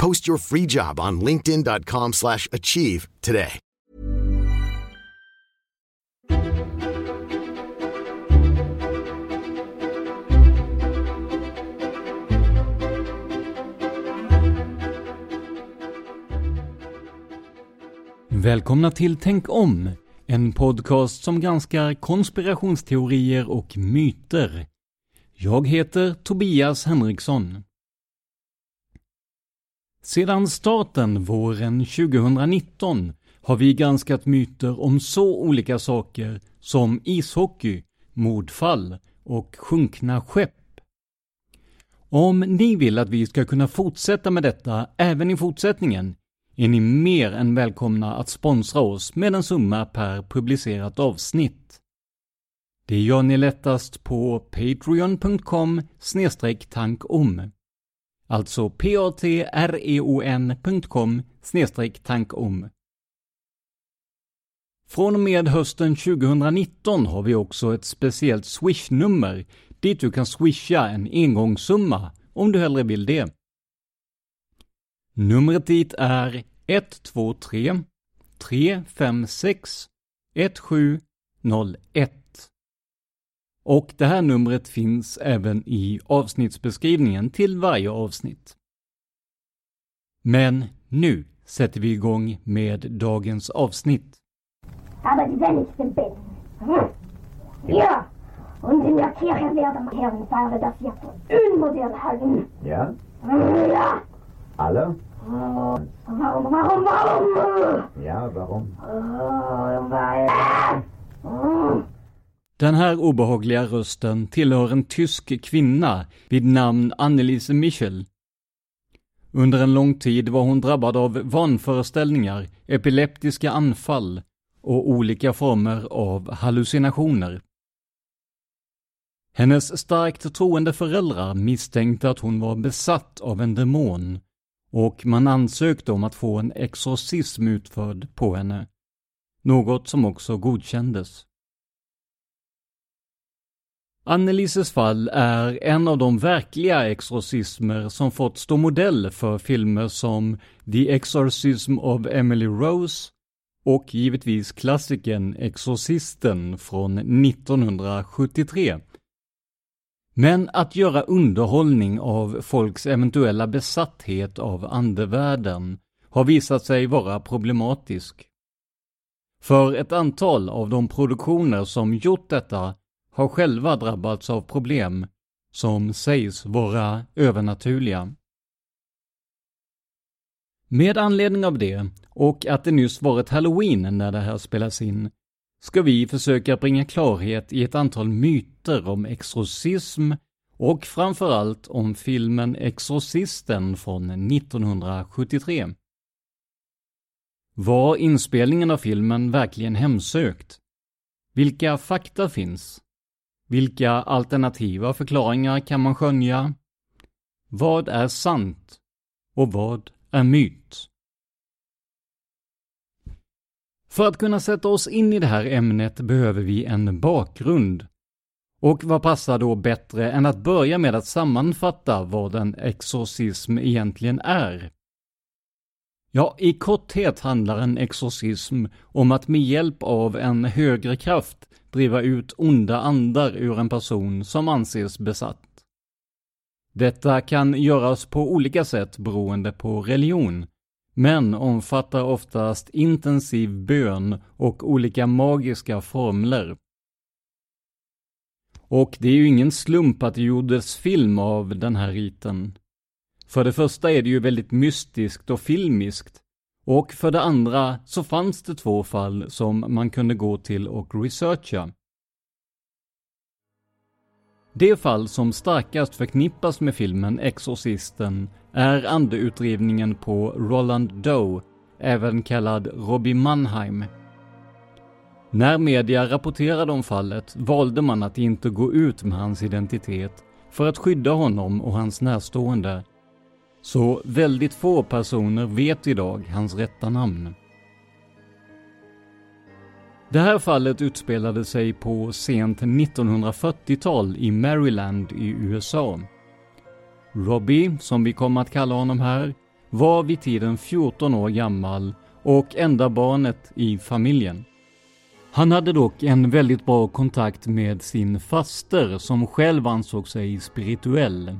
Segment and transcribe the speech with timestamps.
[0.00, 3.58] Post your free job on linkedin.com slash achieve today.
[18.28, 19.90] Välkomna till Tänk om,
[20.26, 24.66] en podcast som granskar konspirationsteorier och myter.
[25.34, 27.62] Jag heter Tobias Henriksson.
[30.02, 33.12] Sedan starten våren 2019
[33.42, 40.80] har vi granskat myter om så olika saker som ishockey, mordfall och sjunkna skepp.
[42.08, 46.16] Om ni vill att vi ska kunna fortsätta med detta även i fortsättningen
[46.56, 51.80] är ni mer än välkomna att sponsra oss med en summa per publicerat avsnitt.
[52.86, 55.82] Det gör ni lättast på patreon.com
[56.70, 57.50] tankom.
[58.30, 59.22] Alltså patreon.com
[61.52, 62.68] e tankom.
[64.86, 69.46] Från och med hösten 2019 har vi också ett speciellt swishnummer
[69.80, 73.34] dit du kan swisha en engångssumma om du hellre vill det.
[75.12, 77.82] Numret dit är 123
[78.38, 79.86] 356
[80.34, 82.19] 1701.
[83.64, 88.56] Och det här numret finns även i avsnittsbeskrivningen till varje avsnitt.
[90.22, 94.16] Men nu sätter vi igång med dagens avsnitt.
[95.02, 95.66] Aber die.
[97.66, 98.04] Ja,
[98.62, 100.92] und in der Kirche werden Herren Pfarrer das ja
[101.28, 102.46] unmodern halten.
[102.64, 102.94] Ja,
[103.68, 104.00] Ja,
[104.56, 104.94] alle?
[105.26, 107.82] warum, warum, warum?
[108.04, 108.76] Ja, warum?
[108.82, 110.28] Oh, weil...
[112.60, 118.06] Den här obehagliga rösten tillhör en tysk kvinna vid namn Anneliese Michel.
[119.32, 124.22] Under en lång tid var hon drabbad av vanföreställningar, epileptiska anfall
[124.60, 127.42] och olika former av hallucinationer.
[129.32, 134.20] Hennes starkt troende föräldrar misstänkte att hon var besatt av en demon
[134.70, 138.66] och man ansökte om att få en exorcism utförd på henne.
[139.42, 141.26] Något som också godkändes.
[144.10, 150.38] Annelises fall är en av de verkliga exorcismer som fått stå modell för filmer som
[150.72, 153.10] The Exorcism of Emily Rose
[153.64, 158.78] och givetvis klassikern Exorcisten från 1973.
[160.14, 165.78] Men att göra underhållning av folks eventuella besatthet av andevärlden
[166.08, 168.26] har visat sig vara problematisk.
[169.42, 172.74] För ett antal av de produktioner som gjort detta
[173.10, 175.06] har själva drabbats av problem
[175.52, 178.14] som sägs vara övernaturliga.
[180.68, 185.10] Med anledning av det, och att det nyss varit halloween när det här spelas in,
[185.62, 190.12] ska vi försöka bringa klarhet i ett antal myter om exorcism
[190.56, 195.74] och framförallt om filmen Exorcisten från 1973.
[197.54, 200.58] Var inspelningen av filmen verkligen hemsökt?
[201.32, 202.82] Vilka fakta finns?
[203.50, 206.54] Vilka alternativa förklaringar kan man skönja?
[207.48, 208.80] Vad är sant?
[209.36, 210.86] Och vad är myt?
[213.88, 217.86] För att kunna sätta oss in i det här ämnet behöver vi en bakgrund.
[218.60, 224.20] Och vad passar då bättre än att börja med att sammanfatta vad en exorcism egentligen
[224.20, 224.72] är?
[226.10, 232.02] Ja, i korthet handlar en exorcism om att med hjälp av en högre kraft driva
[232.02, 235.64] ut onda andar ur en person som anses besatt.
[236.72, 240.46] Detta kan göras på olika sätt beroende på religion,
[240.94, 246.56] men omfattar oftast intensiv bön och olika magiska formler.
[248.62, 252.58] Och det är ju ingen slump att det gjordes film av den här riten.
[253.26, 256.19] För det första är det ju väldigt mystiskt och filmiskt.
[256.72, 261.02] Och för det andra så fanns det två fall som man kunde gå till och
[261.02, 261.70] researcha.
[264.52, 271.42] Det fall som starkast förknippas med filmen Exorcisten är andeutdrivningen på Roland Doe,
[271.78, 273.84] även kallad Robbie Mannheim.
[275.30, 280.68] När media rapporterade om fallet valde man att inte gå ut med hans identitet för
[280.68, 282.84] att skydda honom och hans närstående.
[283.62, 287.34] Så väldigt få personer vet idag hans rätta namn.
[290.08, 296.00] Det här fallet utspelade sig på sent 1940-tal i Maryland i USA.
[297.12, 299.34] Robbie, som vi kommer att kalla honom här,
[299.70, 304.44] var vid tiden 14 år gammal och enda barnet i familjen.
[305.32, 311.38] Han hade dock en väldigt bra kontakt med sin faster som själv ansåg sig spirituell.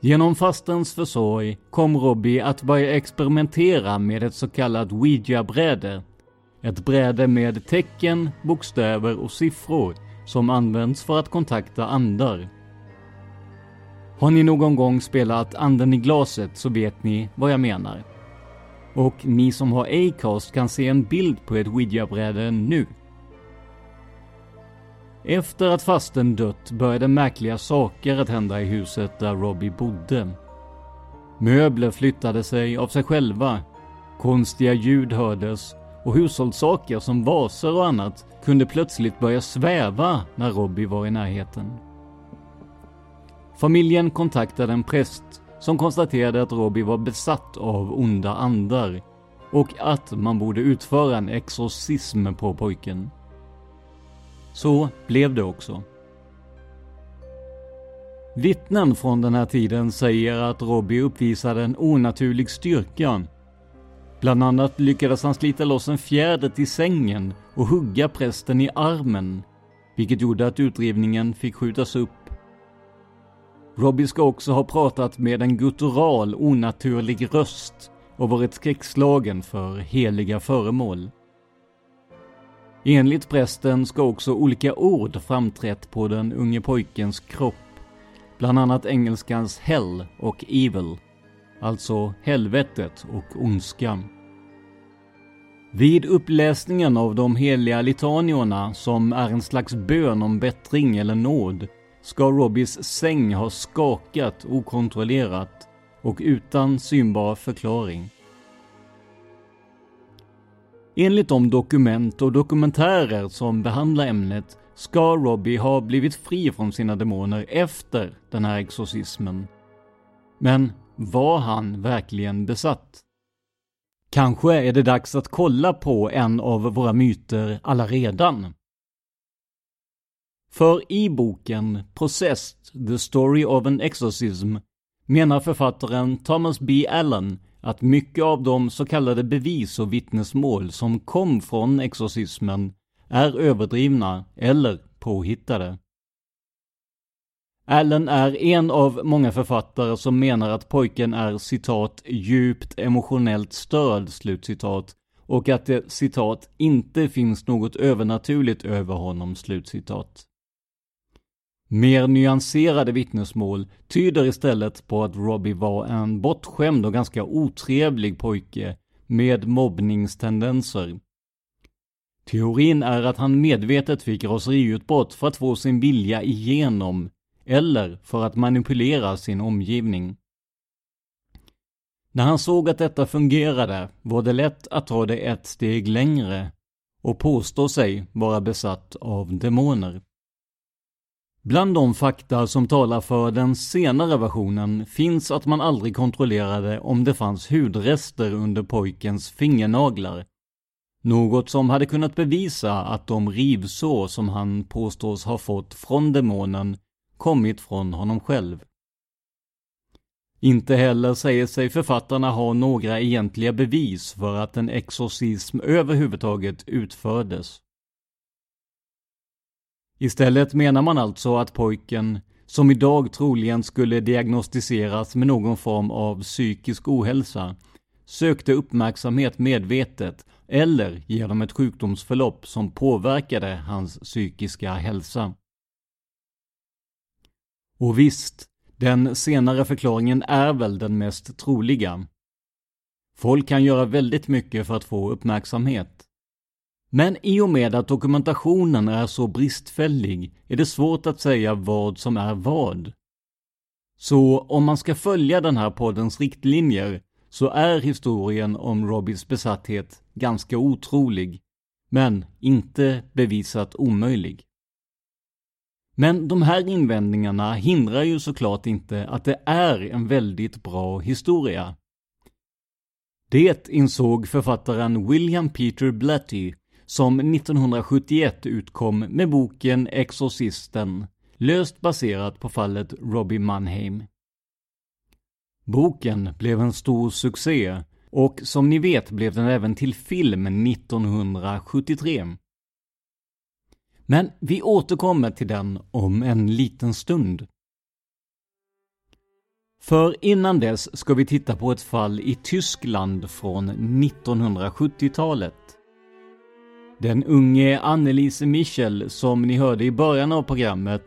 [0.00, 6.02] Genom fasterns försorg kom Robbie att börja experimentera med ett så kallat ouija-bräde.
[6.62, 9.94] Ett bräde med tecken, bokstäver och siffror
[10.26, 12.48] som används för att kontakta andar.
[14.18, 18.04] Har ni någon gång spelat Anden i glaset så vet ni vad jag menar.
[18.94, 22.86] Och ni som har Acast kan se en bild på ett ouija-bräde nu.
[25.30, 30.28] Efter att fasten dött började märkliga saker att hända i huset där Robbie bodde.
[31.38, 33.60] Möbler flyttade sig av sig själva,
[34.20, 40.86] konstiga ljud hördes och hushållssaker som vaser och annat kunde plötsligt börja sväva när Robbie
[40.86, 41.72] var i närheten.
[43.60, 45.24] Familjen kontaktade en präst
[45.60, 49.02] som konstaterade att Robbie var besatt av onda andar
[49.52, 53.10] och att man borde utföra en exorcism på pojken.
[54.58, 55.82] Så blev det också.
[58.36, 63.22] Vittnen från den här tiden säger att Robbie uppvisade en onaturlig styrka.
[64.20, 69.42] Bland annat lyckades han slita loss en fjäder till sängen och hugga prästen i armen,
[69.96, 72.30] vilket gjorde att utdrivningen fick skjutas upp.
[73.76, 80.40] Robbie ska också ha pratat med en guttural, onaturlig röst och varit skräckslagen för heliga
[80.40, 81.10] föremål.
[82.90, 87.54] Enligt prästen ska också olika ord framträtt på den unge pojkens kropp.
[88.38, 90.96] Bland annat engelskans hell och evil,
[91.60, 94.04] alltså helvetet och ondskan.
[95.72, 101.66] Vid uppläsningen av de heliga litaniorna, som är en slags bön om bättring eller nåd,
[102.02, 105.68] ska Robbies säng ha skakat okontrollerat
[106.02, 108.10] och utan synbar förklaring.
[111.00, 116.96] Enligt de dokument och dokumentärer som behandlar ämnet ska Robbie ha blivit fri från sina
[116.96, 119.46] demoner efter den här exorcismen.
[120.38, 123.00] Men var han verkligen besatt?
[124.10, 128.54] Kanske är det dags att kolla på en av våra myter allaredan.
[130.52, 134.56] För i boken Possessed, The Story of an Exorcism
[135.06, 136.86] menar författaren Thomas B.
[136.90, 142.72] Allen att mycket av de så kallade bevis och vittnesmål som kom från exorcismen
[143.08, 145.78] är överdrivna eller påhittade.
[147.64, 154.08] Allen är en av många författare som menar att pojken är citat djupt emotionellt störd,
[154.08, 154.94] slutcitat,
[155.26, 160.27] och att det citat inte finns något övernaturligt över honom, slutcitat.
[161.68, 168.76] Mer nyanserade vittnesmål tyder istället på att Robbie var en bortskämd och ganska otrevlig pojke
[169.06, 171.00] med mobbningstendenser.
[172.24, 177.10] Teorin är att han medvetet fick raseriutbrott för att få sin vilja igenom,
[177.44, 180.16] eller för att manipulera sin omgivning.
[182.12, 186.52] När han såg att detta fungerade var det lätt att ta det ett steg längre
[187.02, 190.02] och påstå sig vara besatt av demoner.
[191.48, 197.04] Bland de fakta som talar för den senare versionen finns att man aldrig kontrollerade om
[197.04, 200.24] det fanns hudrester under pojkens fingernaglar.
[201.02, 206.76] Något som hade kunnat bevisa att de rivsår som han påstås ha fått från demonen
[207.16, 208.64] kommit från honom själv.
[210.40, 217.60] Inte heller säger sig författarna ha några egentliga bevis för att en exorcism överhuvudtaget utfördes.
[219.98, 226.22] Istället menar man alltså att pojken, som idag troligen skulle diagnostiseras med någon form av
[226.22, 227.56] psykisk ohälsa,
[228.04, 235.34] sökte uppmärksamhet medvetet eller genom ett sjukdomsförlopp som påverkade hans psykiska hälsa.
[237.78, 242.06] Och visst, den senare förklaringen är väl den mest troliga.
[243.16, 246.07] Folk kan göra väldigt mycket för att få uppmärksamhet.
[246.90, 251.98] Men i och med att dokumentationen är så bristfällig är det svårt att säga vad
[251.98, 252.92] som är vad.
[253.98, 260.02] Så om man ska följa den här poddens riktlinjer så är historien om Robbies besatthet
[260.14, 261.40] ganska otrolig,
[261.90, 264.44] men inte bevisat omöjlig.
[265.94, 271.76] Men de här invändningarna hindrar ju såklart inte att det är en väldigt bra historia.
[273.30, 276.54] Det insåg författaren William Peter Blatty
[276.88, 284.04] som 1971 utkom med boken Exorcisten, löst baserat på fallet Robbie Mannheim.
[285.64, 292.36] Boken blev en stor succé och som ni vet blev den även till film 1973.
[294.06, 297.46] Men vi återkommer till den om en liten stund.
[299.80, 303.70] För innan dess ska vi titta på ett fall i Tyskland från
[304.02, 305.77] 1970-talet.
[307.00, 311.02] Den unge Annelise Michel, som ni hörde i början av programmet,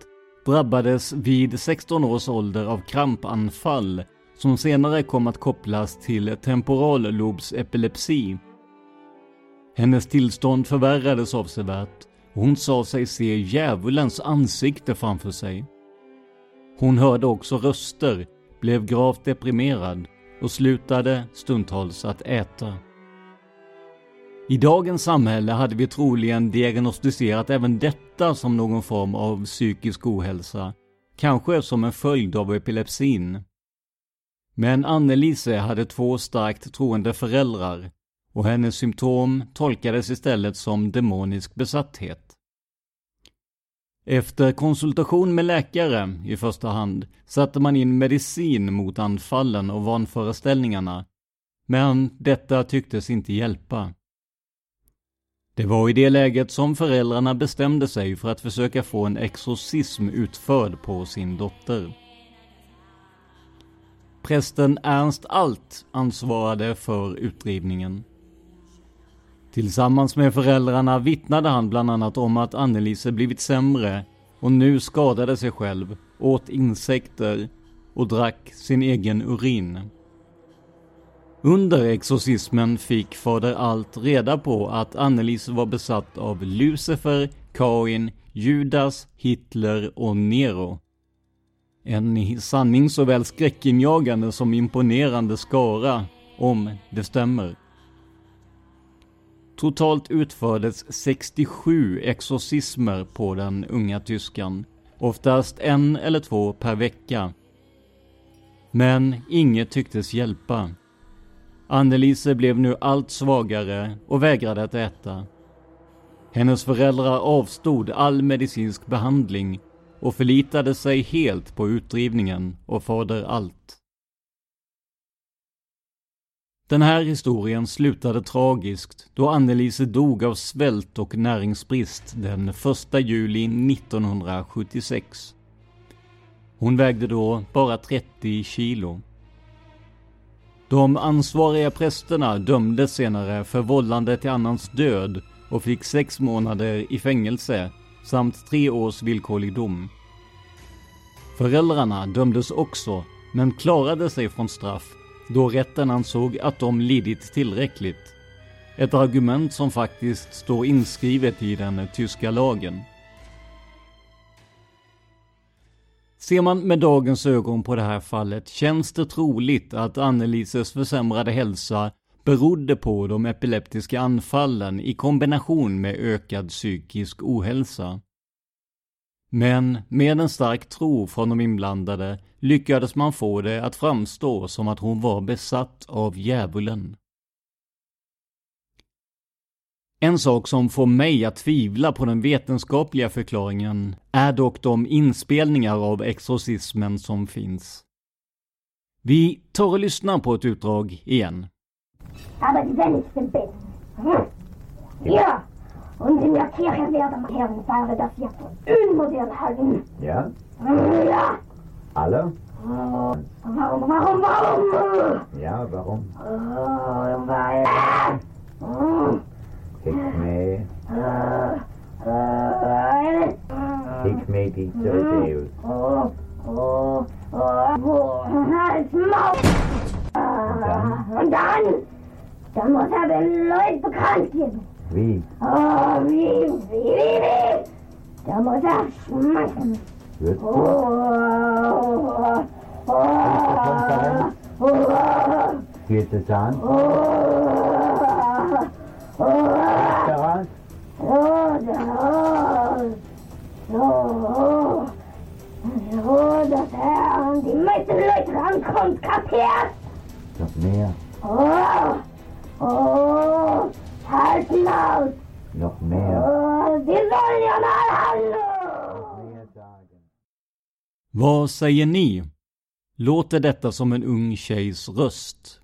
[0.46, 4.04] drabbades vid 16 års ålder av krampanfall
[4.38, 8.38] som senare kom att kopplas till temporallobsepilepsi.
[9.76, 15.66] Hennes tillstånd förvärrades avsevärt och hon sa sig se djävulens ansikte framför sig.
[16.80, 18.26] Hon hörde också röster,
[18.62, 20.08] blev gravt deprimerad
[20.42, 22.74] och slutade stundtals att äta.
[24.52, 30.74] I dagens samhälle hade vi troligen diagnostiserat även detta som någon form av psykisk ohälsa,
[31.18, 33.44] kanske som en följd av epilepsin.
[34.56, 37.92] Men Annelise hade två starkt troende föräldrar
[38.34, 42.34] och hennes symptom tolkades istället som demonisk besatthet.
[44.06, 51.06] Efter konsultation med läkare i första hand satte man in medicin mot anfallen och vanföreställningarna,
[51.68, 53.94] men detta tycktes inte hjälpa.
[55.56, 60.10] Det var i det läget som föräldrarna bestämde sig för att försöka få en exorcism
[60.10, 61.98] utförd på sin dotter.
[64.24, 68.04] Prästen Ernst Alt ansvarade för utdrivningen.
[69.54, 74.06] Tillsammans med föräldrarna vittnade han bland annat om att Annelise blivit sämre
[74.40, 77.50] och nu skadade sig själv, åt insekter
[77.94, 79.80] och drack sin egen urin.
[81.44, 89.08] Under exorcismen fick fader Alt reda på att Annelise var besatt av Lucifer, Kain, Judas,
[89.16, 90.80] Hitler och Nero.
[91.84, 96.06] En i sanning såväl skräckinjagande som imponerande skara,
[96.38, 97.56] om det stämmer.
[99.58, 104.66] Totalt utfördes 67 exorcismer på den unga tyskan,
[105.00, 107.34] oftast en eller två per vecka.
[108.72, 110.70] Men inget tycktes hjälpa.
[111.74, 115.26] Annelise blev nu allt svagare och vägrade att äta.
[116.34, 119.60] Hennes föräldrar avstod all medicinsk behandling
[120.00, 123.78] och förlitade sig helt på utdrivningen och fader allt.
[126.70, 132.58] Den här historien slutade tragiskt då Annelise dog av svält och näringsbrist den 1
[132.94, 135.36] juli 1976.
[136.58, 139.02] Hon vägde då bara 30 kilo.
[140.72, 147.00] De ansvariga prästerna dömdes senare för vållande till annans död och fick sex månader i
[147.00, 147.70] fängelse
[148.06, 149.90] samt tre års villkorlig dom.
[151.38, 154.84] Föräldrarna dömdes också, men klarade sig från straff
[155.30, 158.16] då rätten ansåg att de lidit tillräckligt.
[158.76, 162.80] Ett argument som faktiskt står inskrivet i den tyska lagen.
[166.24, 171.32] Ser man med dagens ögon på det här fallet känns det troligt att Annelises försämrade
[171.32, 171.92] hälsa
[172.24, 178.02] berodde på de epileptiska anfallen i kombination med ökad psykisk ohälsa.
[179.30, 184.68] Men med en stark tro från de inblandade lyckades man få det att framstå som
[184.68, 186.96] att hon var besatt av djävulen.
[190.04, 195.92] En sak som får mig att tvivla på den vetenskapliga förklaringen är dock de inspelningar
[195.92, 197.84] av exorcismen som finns.
[199.04, 201.48] Vi tar och lyssnar på ett utdrag igen.
[202.40, 203.54] Aber die wenigsten beten.
[203.96, 204.26] Hm.
[205.04, 205.42] Ja,
[205.98, 209.84] und in der Kirche werden Herrenfahrer das ja für unmodern halten.
[210.02, 210.30] Ja?
[211.06, 211.38] Ja.
[211.94, 212.32] Alle?
[212.64, 215.20] Warum, warum, warum?
[215.42, 216.04] Ja, warum?
[217.28, 217.66] Weil...
[219.84, 221.56] Oh, Hikme, äh,
[222.06, 223.34] äh,
[224.04, 225.48] Hikme dieser Deus.
[225.64, 226.12] oh,
[226.48, 227.38] oh, oh,
[227.84, 228.24] oh,
[228.54, 229.38] halt's Maul!
[231.20, 231.66] Und dann?
[232.54, 234.60] Dann muss er den Leuten bekannt geben.
[234.92, 235.24] Wie?
[235.42, 237.66] Oh, wie, wie, wie, wie?
[238.28, 239.80] Da muss er schmeißen.
[240.20, 242.44] Wird Oh, oh,
[242.88, 242.94] oh,
[244.60, 244.68] oh,
[245.88, 246.54] Vierte Zahn?
[246.62, 246.82] oh, oh, Daran?
[246.84, 247.71] oh, da,
[257.42, 259.72] die kapiert?
[260.40, 260.94] Noch mehr?
[261.24, 261.96] Oh,
[262.60, 263.72] oh,
[264.10, 265.14] halten aus.
[265.54, 266.24] Noch mehr?
[266.24, 267.92] Oh, die sollen ja mal
[271.14, 272.24] Vad säger ni?
[272.98, 275.61] Låter detta som en ung tjejs röst?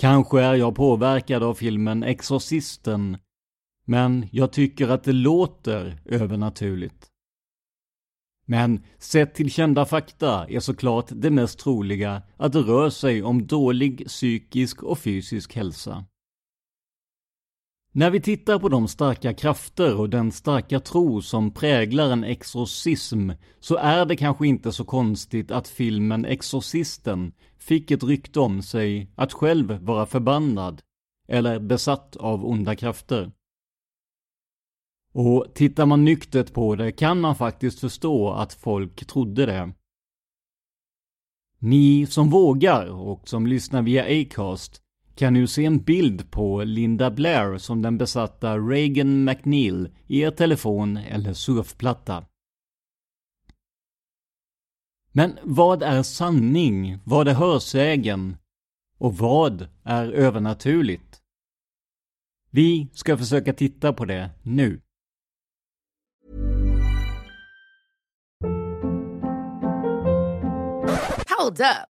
[0.00, 3.18] Kanske är jag påverkad av filmen Exorcisten,
[3.84, 7.06] men jag tycker att det låter övernaturligt.
[8.46, 13.46] Men sett till kända fakta är såklart det mest troliga att det rör sig om
[13.46, 16.04] dålig psykisk och fysisk hälsa.
[17.98, 23.30] När vi tittar på de starka krafter och den starka tro som präglar en exorcism
[23.60, 29.10] så är det kanske inte så konstigt att filmen Exorcisten fick ett rykte om sig
[29.14, 30.82] att själv vara förbannad
[31.28, 33.32] eller besatt av onda krafter.
[35.12, 39.72] Och tittar man nyktert på det kan man faktiskt förstå att folk trodde det.
[41.58, 44.82] Ni som vågar och som lyssnar via Acast
[45.18, 50.30] kan nu se en bild på Linda Blair som den besatta Reagan McNeil i er
[50.30, 52.24] telefon eller surfplatta.
[55.12, 56.98] Men vad är sanning?
[57.04, 58.36] Vad är hörsägen?
[58.98, 61.22] Och vad är övernaturligt?
[62.50, 64.80] Vi ska försöka titta på det nu.
[71.38, 71.97] Hold up.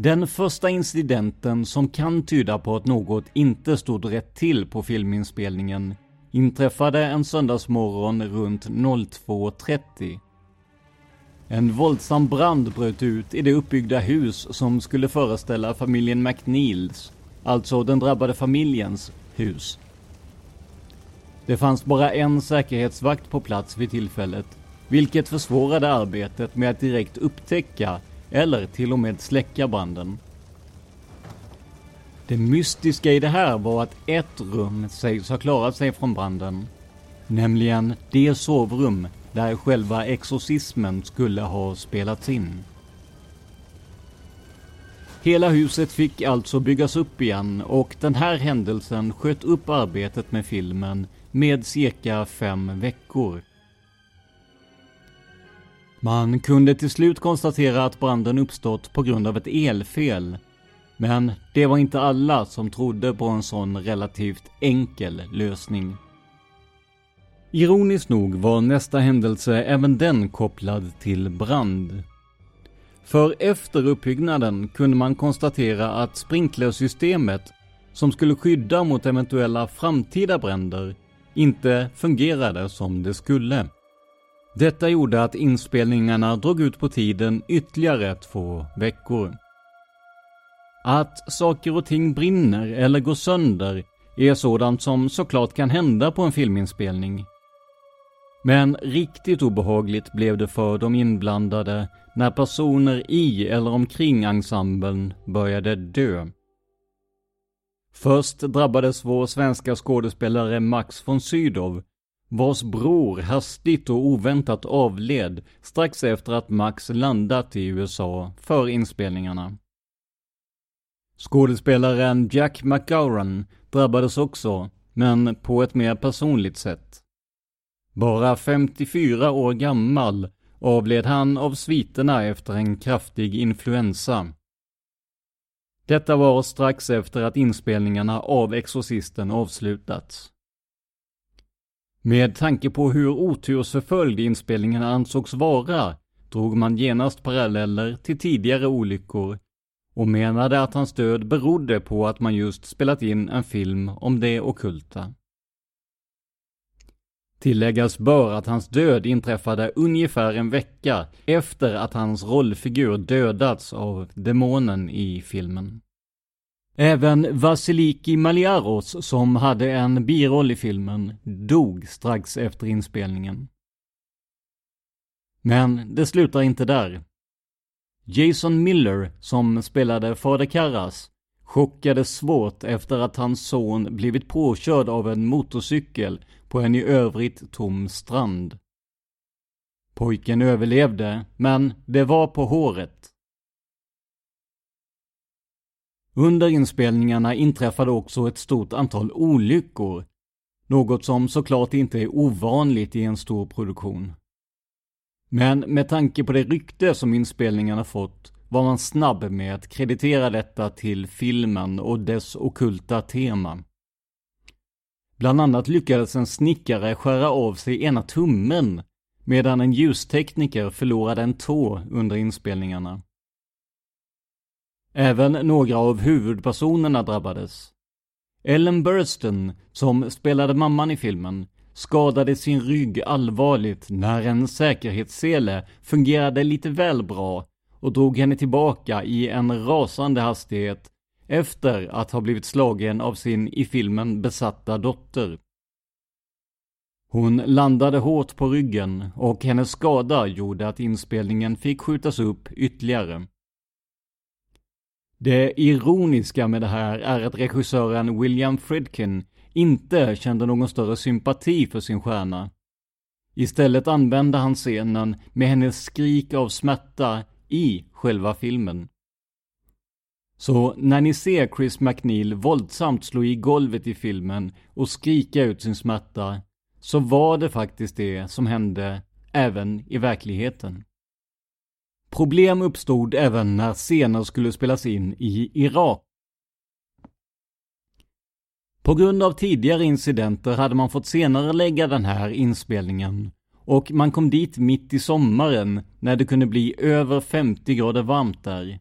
[0.00, 5.94] Den första incidenten som kan tyda på att något inte stod rätt till på filminspelningen
[6.30, 10.18] inträffade en söndagsmorgon runt 02.30.
[11.48, 17.12] En våldsam brand bröt ut i det uppbyggda hus som skulle föreställa familjen McNeils,
[17.44, 19.78] alltså den drabbade familjens hus.
[21.46, 24.46] Det fanns bara en säkerhetsvakt på plats vid tillfället,
[24.88, 30.18] vilket försvårade arbetet med att direkt upptäcka eller till och med släcka branden.
[32.26, 36.66] Det mystiska i det här var att ett rum sägs ha klarat sig från branden.
[37.26, 42.64] Nämligen det sovrum där själva exorcismen skulle ha spelats in.
[45.22, 50.46] Hela huset fick alltså byggas upp igen och den här händelsen sköt upp arbetet med
[50.46, 53.42] filmen med cirka fem veckor.
[56.00, 60.38] Man kunde till slut konstatera att branden uppstått på grund av ett elfel.
[60.96, 65.96] Men det var inte alla som trodde på en sån relativt enkel lösning.
[67.50, 72.02] Ironiskt nog var nästa händelse även den kopplad till brand.
[73.04, 77.52] För efter uppbyggnaden kunde man konstatera att sprinklersystemet
[77.92, 80.96] som skulle skydda mot eventuella framtida bränder
[81.34, 83.66] inte fungerade som det skulle.
[84.58, 89.36] Detta gjorde att inspelningarna drog ut på tiden ytterligare två veckor.
[90.84, 93.84] Att saker och ting brinner eller går sönder
[94.16, 97.24] är sådant som såklart kan hända på en filminspelning.
[98.44, 105.76] Men riktigt obehagligt blev det för de inblandade när personer i eller omkring ensemblen började
[105.76, 106.26] dö.
[107.92, 111.82] Först drabbades vår svenska skådespelare Max von Sydow,
[112.28, 119.58] vars bror hastigt och oväntat avled strax efter att Max landat i USA för inspelningarna.
[121.16, 127.02] Skådespelaren Jack McGowan drabbades också, men på ett mer personligt sätt.
[127.92, 134.32] Bara 54 år gammal avled han av sviterna efter en kraftig influensa.
[135.86, 140.32] Detta var strax efter att inspelningarna av Exorcisten avslutats.
[142.08, 145.96] Med tanke på hur otursförföljd inspelningen ansågs vara
[146.28, 149.38] drog man genast paralleller till tidigare olyckor
[149.94, 154.20] och menade att hans död berodde på att man just spelat in en film om
[154.20, 155.14] det okulta.
[157.38, 164.08] Tilläggas bör att hans död inträffade ungefär en vecka efter att hans rollfigur dödats av
[164.14, 165.80] demonen i filmen.
[166.80, 173.48] Även Vasiliki Maliaros, som hade en biroll i filmen, dog strax efter inspelningen.
[175.42, 177.04] Men det slutar inte där.
[178.04, 181.10] Jason Miller, som spelade Fader Karras,
[181.42, 187.52] chockades svårt efter att hans son blivit påkörd av en motorcykel på en i övrigt
[187.52, 188.58] tom strand.
[189.94, 193.17] Pojken överlevde, men det var på håret.
[196.18, 200.04] Under inspelningarna inträffade också ett stort antal olyckor,
[200.66, 204.12] något som såklart inte är ovanligt i en stor produktion.
[205.30, 210.30] Men med tanke på det rykte som inspelningarna fått var man snabb med att kreditera
[210.30, 213.58] detta till filmen och dess okulta tema.
[215.16, 218.82] Bland annat lyckades en snickare skära av sig ena tummen
[219.24, 223.02] medan en ljustekniker förlorade en tå under inspelningarna.
[225.00, 227.72] Även några av huvudpersonerna drabbades.
[228.44, 236.44] Ellen Burstyn, som spelade mamman i filmen, skadade sin rygg allvarligt när en säkerhetssele fungerade
[236.44, 237.46] lite väl bra
[237.80, 240.90] och drog henne tillbaka i en rasande hastighet
[241.26, 245.38] efter att ha blivit slagen av sin i filmen besatta dotter.
[247.10, 253.26] Hon landade hårt på ryggen och hennes skada gjorde att inspelningen fick skjutas upp ytterligare.
[255.18, 261.66] Det ironiska med det här är att regissören William Friedkin inte kände någon större sympati
[261.66, 262.50] för sin stjärna.
[263.34, 268.88] Istället använde han scenen med hennes skrik av smärta i själva filmen.
[270.36, 275.62] Så när ni ser Chris McNeil våldsamt slå i golvet i filmen och skrika ut
[275.62, 276.42] sin smärta,
[276.80, 279.02] så var det faktiskt det som hände
[279.32, 280.84] även i verkligheten.
[282.10, 286.02] Problem uppstod även när scener skulle spelas in i Irak.
[288.82, 293.30] På grund av tidigare incidenter hade man fått senare lägga den här inspelningen
[293.68, 298.44] och man kom dit mitt i sommaren när det kunde bli över 50 grader varmt
[298.44, 298.80] där.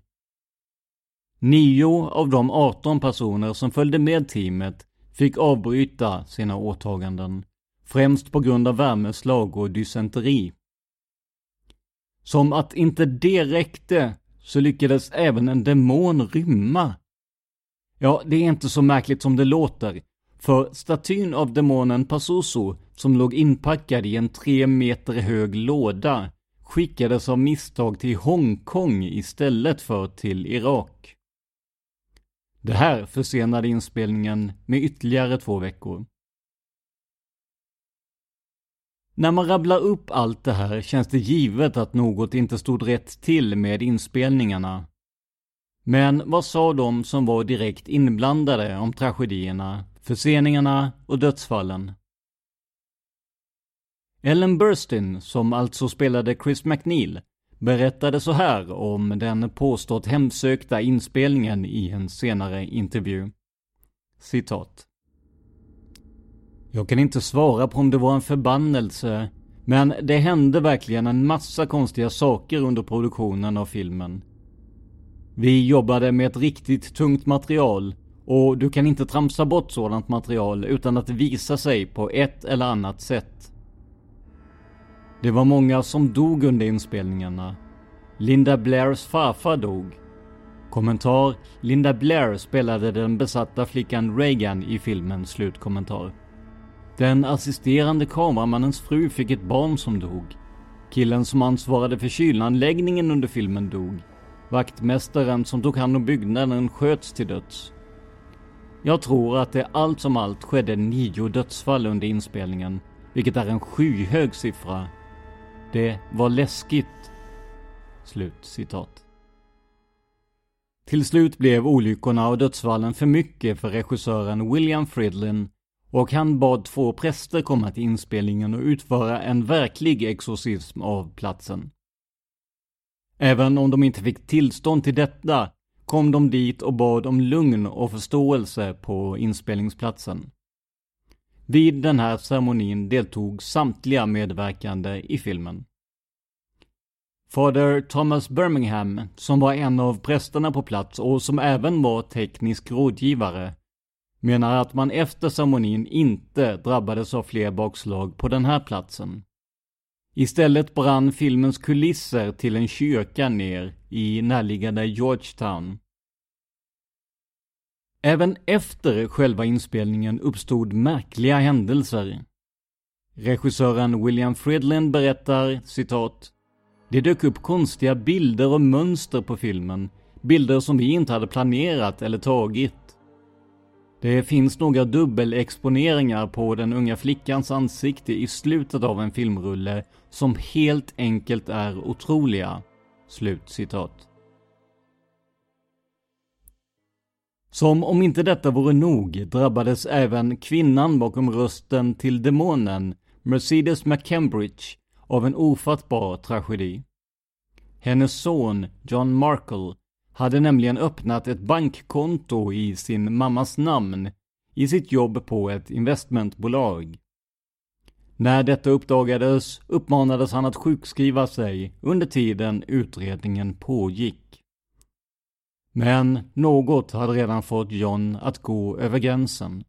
[1.40, 7.46] Nio av de 18 personer som följde med teamet fick avbryta sina åtaganden,
[7.86, 10.54] främst på grund av värmeslag och dysenteri.
[12.28, 16.96] Som att inte det räckte så lyckades även en demon rymma.
[18.00, 20.02] Ja, det är inte så märkligt som det låter.
[20.40, 27.30] För statyn av demonen Pazuzu, som låg inpackad i en tre meter hög låda, skickades
[27.30, 31.16] av misstag till Hongkong istället för till Irak.
[32.62, 36.06] Det här försenade inspelningen med ytterligare två veckor.
[39.20, 43.22] När man rabblar upp allt det här känns det givet att något inte stod rätt
[43.22, 44.86] till med inspelningarna.
[45.84, 51.92] Men vad sa de som var direkt inblandade om tragedierna, förseningarna och dödsfallen?
[54.22, 57.22] Ellen Burstyn, som alltså spelade Chris McNeil,
[57.60, 63.32] berättade så här om den påstått hemsökta inspelningen i en senare intervju.
[64.20, 64.88] Citat.
[66.72, 69.30] Jag kan inte svara på om det var en förbannelse,
[69.66, 74.22] men det hände verkligen en massa konstiga saker under produktionen av filmen.
[75.36, 80.66] Vi jobbade med ett riktigt tungt material och du kan inte tramsa bort sådant material
[80.66, 83.52] utan att visa sig på ett eller annat sätt.
[85.22, 87.56] Det var många som dog under inspelningarna.
[88.18, 89.86] Linda Blairs farfar dog.
[90.70, 96.14] Kommentar Linda Blair spelade den besatta flickan Reagan i filmen slutkommentar.
[96.98, 100.38] Den assisterande kameramannens fru fick ett barn som dog.
[100.90, 104.04] Killen som ansvarade för kylanläggningen under filmen dog.
[104.50, 107.74] Vaktmästaren som tog hand om byggnaden sköts till döds.
[108.84, 112.80] Jag tror att det allt som allt skedde nio dödsfall under inspelningen,
[113.14, 114.88] vilket är en skyhög siffra.
[115.74, 117.12] Det var läskigt.
[118.04, 119.06] Slut citat.
[120.88, 125.50] Till slut blev olyckorna och dödsfallen för mycket för regissören William Fridlin
[125.92, 131.72] och han bad två präster komma till inspelningen och utföra en verklig exorcism av platsen.
[133.18, 135.52] Även om de inte fick tillstånd till detta
[135.86, 140.32] kom de dit och bad om lugn och förståelse på inspelningsplatsen.
[141.46, 145.66] Vid den här ceremonin deltog samtliga medverkande i filmen.
[147.30, 152.72] Fader Thomas Birmingham, som var en av prästerna på plats och som även var teknisk
[152.72, 153.54] rådgivare,
[154.20, 159.24] menar att man efter ceremonin inte drabbades av fler bakslag på den här platsen.
[160.16, 165.80] Istället brann filmens kulisser till en kyrka ner i närliggande Georgetown.
[168.02, 172.24] Även efter själva inspelningen uppstod märkliga händelser.
[173.14, 176.32] Regissören William Friedland berättar citat
[176.90, 179.90] Det dök upp konstiga bilder och mönster på filmen,
[180.22, 182.87] bilder som vi inte hade planerat eller tagit.
[184.02, 190.36] Det finns några dubbelexponeringar på den unga flickans ansikte i slutet av en filmrulle som
[190.54, 192.62] helt enkelt är otroliga.
[193.08, 194.08] Slut citat.
[197.52, 204.64] Som om inte detta vore nog drabbades även kvinnan bakom rösten till demonen, Mercedes McCambridge,
[205.08, 206.84] av en ofattbar tragedi.
[207.80, 209.76] Hennes son, John Markle,
[210.18, 214.12] hade nämligen öppnat ett bankkonto i sin mammas namn
[214.54, 216.98] i sitt jobb på ett investmentbolag.
[218.16, 224.44] När detta uppdagades uppmanades han att sjukskriva sig under tiden utredningen pågick.
[225.74, 229.64] Men något hade redan fått John att gå över gränsen.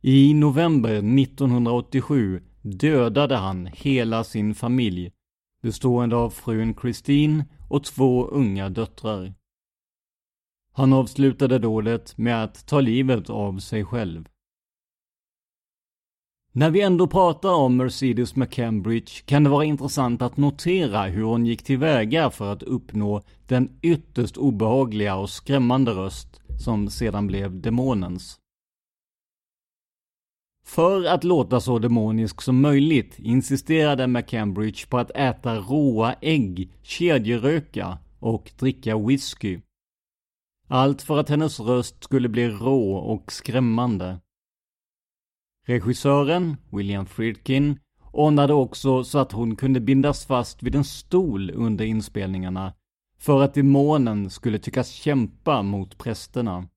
[0.00, 5.12] I november 1987 dödade han hela sin familj,
[5.62, 9.39] bestående av frun Christine och två unga döttrar.
[10.72, 14.28] Han avslutade dådet med att ta livet av sig själv.
[16.52, 21.46] När vi ändå pratar om Mercedes McCambridge kan det vara intressant att notera hur hon
[21.46, 28.40] gick tillväga för att uppnå den ytterst obehagliga och skrämmande röst som sedan blev demonens.
[30.64, 37.98] För att låta så demonisk som möjligt insisterade McCambridge på att äta råa ägg, kedjeröka
[38.18, 39.60] och dricka whisky.
[40.72, 44.20] Allt för att hennes röst skulle bli rå och skrämmande.
[45.66, 47.78] Regissören, William Friedkin,
[48.12, 52.74] ordnade också så att hon kunde bindas fast vid en stol under inspelningarna
[53.18, 56.68] för att demonen skulle tyckas kämpa mot prästerna.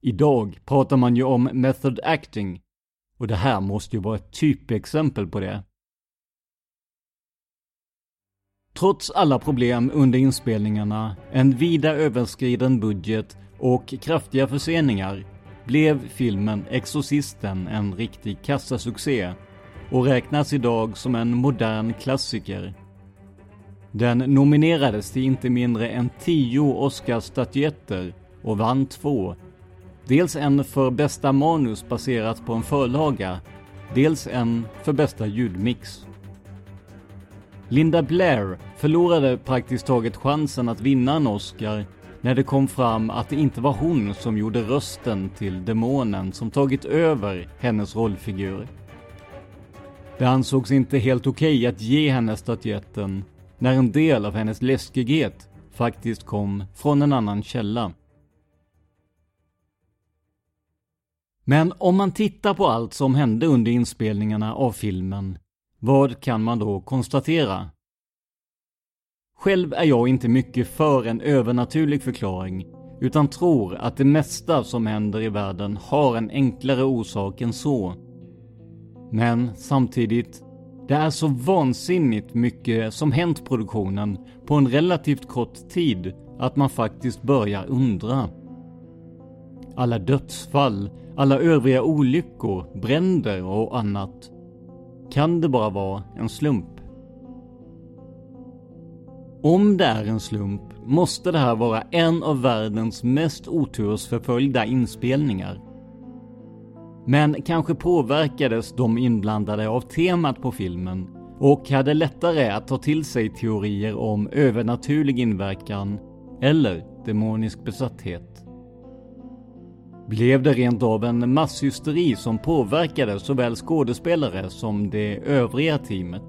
[0.00, 2.62] Idag pratar man ju om method acting
[3.18, 5.64] och det här måste ju vara ett typexempel på det.
[8.78, 15.24] Trots alla problem under inspelningarna, en vida överskriden budget och kraftiga förseningar
[15.64, 19.32] blev filmen Exorcisten en riktig kassasuccé
[19.90, 22.74] och räknas idag som en modern klassiker.
[23.92, 29.34] Den nominerades till inte mindre än tio Oscarsstatyetter och vann två.
[30.06, 33.40] Dels en för bästa manus baserat på en förlaga,
[33.94, 36.07] dels en för bästa ljudmix.
[37.70, 41.86] Linda Blair förlorade praktiskt taget chansen att vinna en Oscar
[42.20, 46.50] när det kom fram att det inte var hon som gjorde rösten till demonen som
[46.50, 48.68] tagit över hennes rollfigur.
[50.18, 53.24] Det ansågs inte helt okej okay att ge henne statyetten
[53.58, 57.92] när en del av hennes läskighet faktiskt kom från en annan källa.
[61.44, 65.38] Men om man tittar på allt som hände under inspelningarna av filmen,
[65.80, 67.70] vad kan man då konstatera?
[69.38, 72.66] Själv är jag inte mycket för en övernaturlig förklaring,
[73.00, 77.94] utan tror att det mesta som händer i världen har en enklare orsak än så.
[79.12, 80.42] Men samtidigt,
[80.88, 86.70] det är så vansinnigt mycket som hänt produktionen på en relativt kort tid att man
[86.70, 88.28] faktiskt börjar undra.
[89.76, 94.30] Alla dödsfall, alla övriga olyckor, bränder och annat.
[95.10, 96.66] Kan det bara vara en slump?
[99.42, 105.60] Om det är en slump måste det här vara en av världens mest otursförföljda inspelningar.
[107.06, 113.04] Men kanske påverkades de inblandade av temat på filmen och hade lättare att ta till
[113.04, 115.98] sig teorier om övernaturlig inverkan
[116.42, 118.47] eller demonisk besatthet.
[120.08, 126.22] Blev det rent av en masshysteri som påverkade såväl skådespelare som det övriga teamet?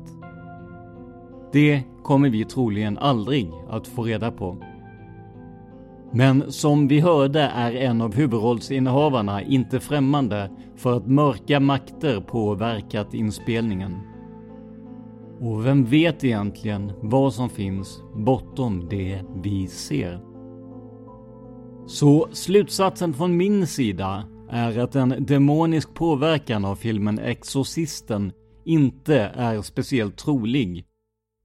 [1.51, 4.57] Det kommer vi troligen aldrig att få reda på.
[6.11, 13.13] Men som vi hörde är en av huvudrollsinnehavarna inte främmande för att mörka makter påverkat
[13.13, 13.97] inspelningen.
[15.39, 20.28] Och vem vet egentligen vad som finns bortom det vi ser?
[21.89, 28.31] Så slutsatsen från min sida är att en demonisk påverkan av filmen Exorcisten
[28.65, 30.85] inte är speciellt trolig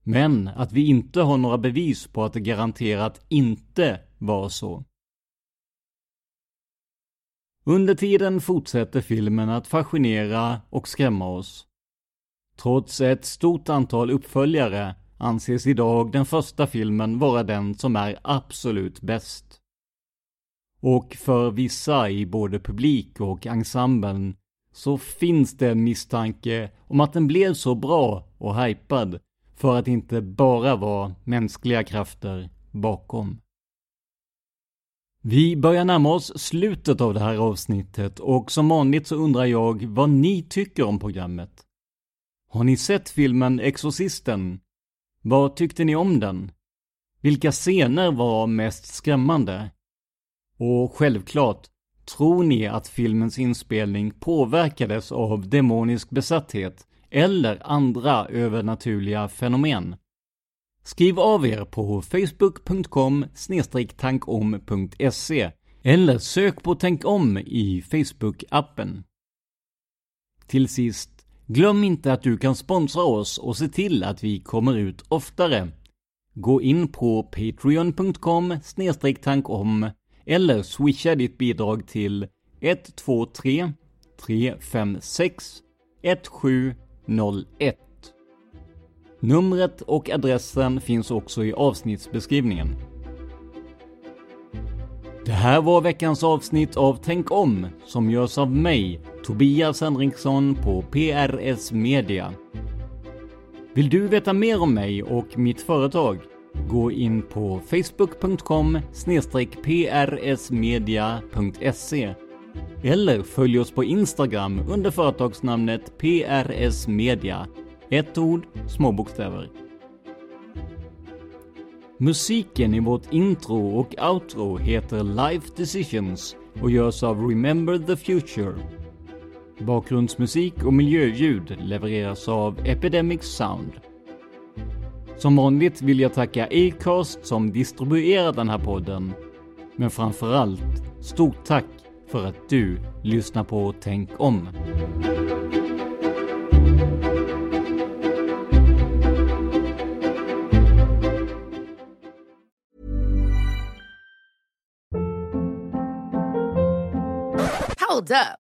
[0.03, 4.85] men att vi inte har några bevis på att det garanterat inte var så.
[7.65, 11.67] Under tiden fortsätter filmen att fascinera och skrämma oss.
[12.57, 19.01] Trots ett stort antal uppföljare anses idag den första filmen vara den som är absolut
[19.01, 19.54] bäst.
[20.87, 24.37] Och för vissa i både publik och ensemblen
[24.73, 29.21] så finns det en misstanke om att den blev så bra och hypad
[29.57, 33.41] för att inte bara vara mänskliga krafter bakom.
[35.23, 39.87] Vi börjar närma oss slutet av det här avsnittet och som vanligt så undrar jag
[39.87, 41.63] vad ni tycker om programmet.
[42.51, 44.61] Har ni sett filmen Exorcisten?
[45.23, 46.53] Vad tyckte ni om den?
[47.21, 49.71] Vilka scener var mest skrämmande?
[50.59, 51.67] Och självklart,
[52.17, 59.97] tror ni att filmens inspelning påverkades av demonisk besatthet eller andra övernaturliga fenomen.
[60.83, 63.27] Skriv av er på facebook.com
[63.97, 65.51] tankom.se
[65.83, 69.03] eller sök på Tänk om i Facebook-appen.
[70.47, 71.11] Till sist,
[71.47, 75.69] glöm inte att du kan sponsra oss och se till att vi kommer ut oftare.
[76.35, 78.57] Gå in på patreon.com
[79.23, 79.91] tankom
[80.27, 82.27] eller swisha ditt bidrag till
[82.61, 83.73] 123
[84.27, 85.63] 356
[86.03, 87.79] 1701.
[89.21, 92.77] Numret och adressen finns också i avsnittsbeskrivningen.
[95.25, 100.83] Det här var veckans avsnitt av Tänk om som görs av mig, Tobias Henriksson på
[100.83, 102.33] PRS Media.
[103.75, 106.19] Vill du veta mer om mig och mitt företag?
[106.69, 108.79] Gå in på facebook.com
[109.63, 112.15] prsmedia.se
[112.83, 117.47] eller följ oss på Instagram under företagsnamnet PRS Media.
[117.91, 119.51] Ett ord, små bokstäver.
[121.99, 128.55] Musiken i vårt intro och outro heter Life Decisions och görs av Remember the Future.
[129.59, 133.73] Bakgrundsmusik och miljöljud levereras av Epidemic Sound.
[135.25, 139.13] Som vanligt vill jag tacka Acast som distribuerar den här podden.
[139.77, 140.61] Men framförallt,
[141.01, 141.65] stort tack
[142.09, 144.49] för att du lyssnar på Tänk om.
[157.89, 158.44] Hold up.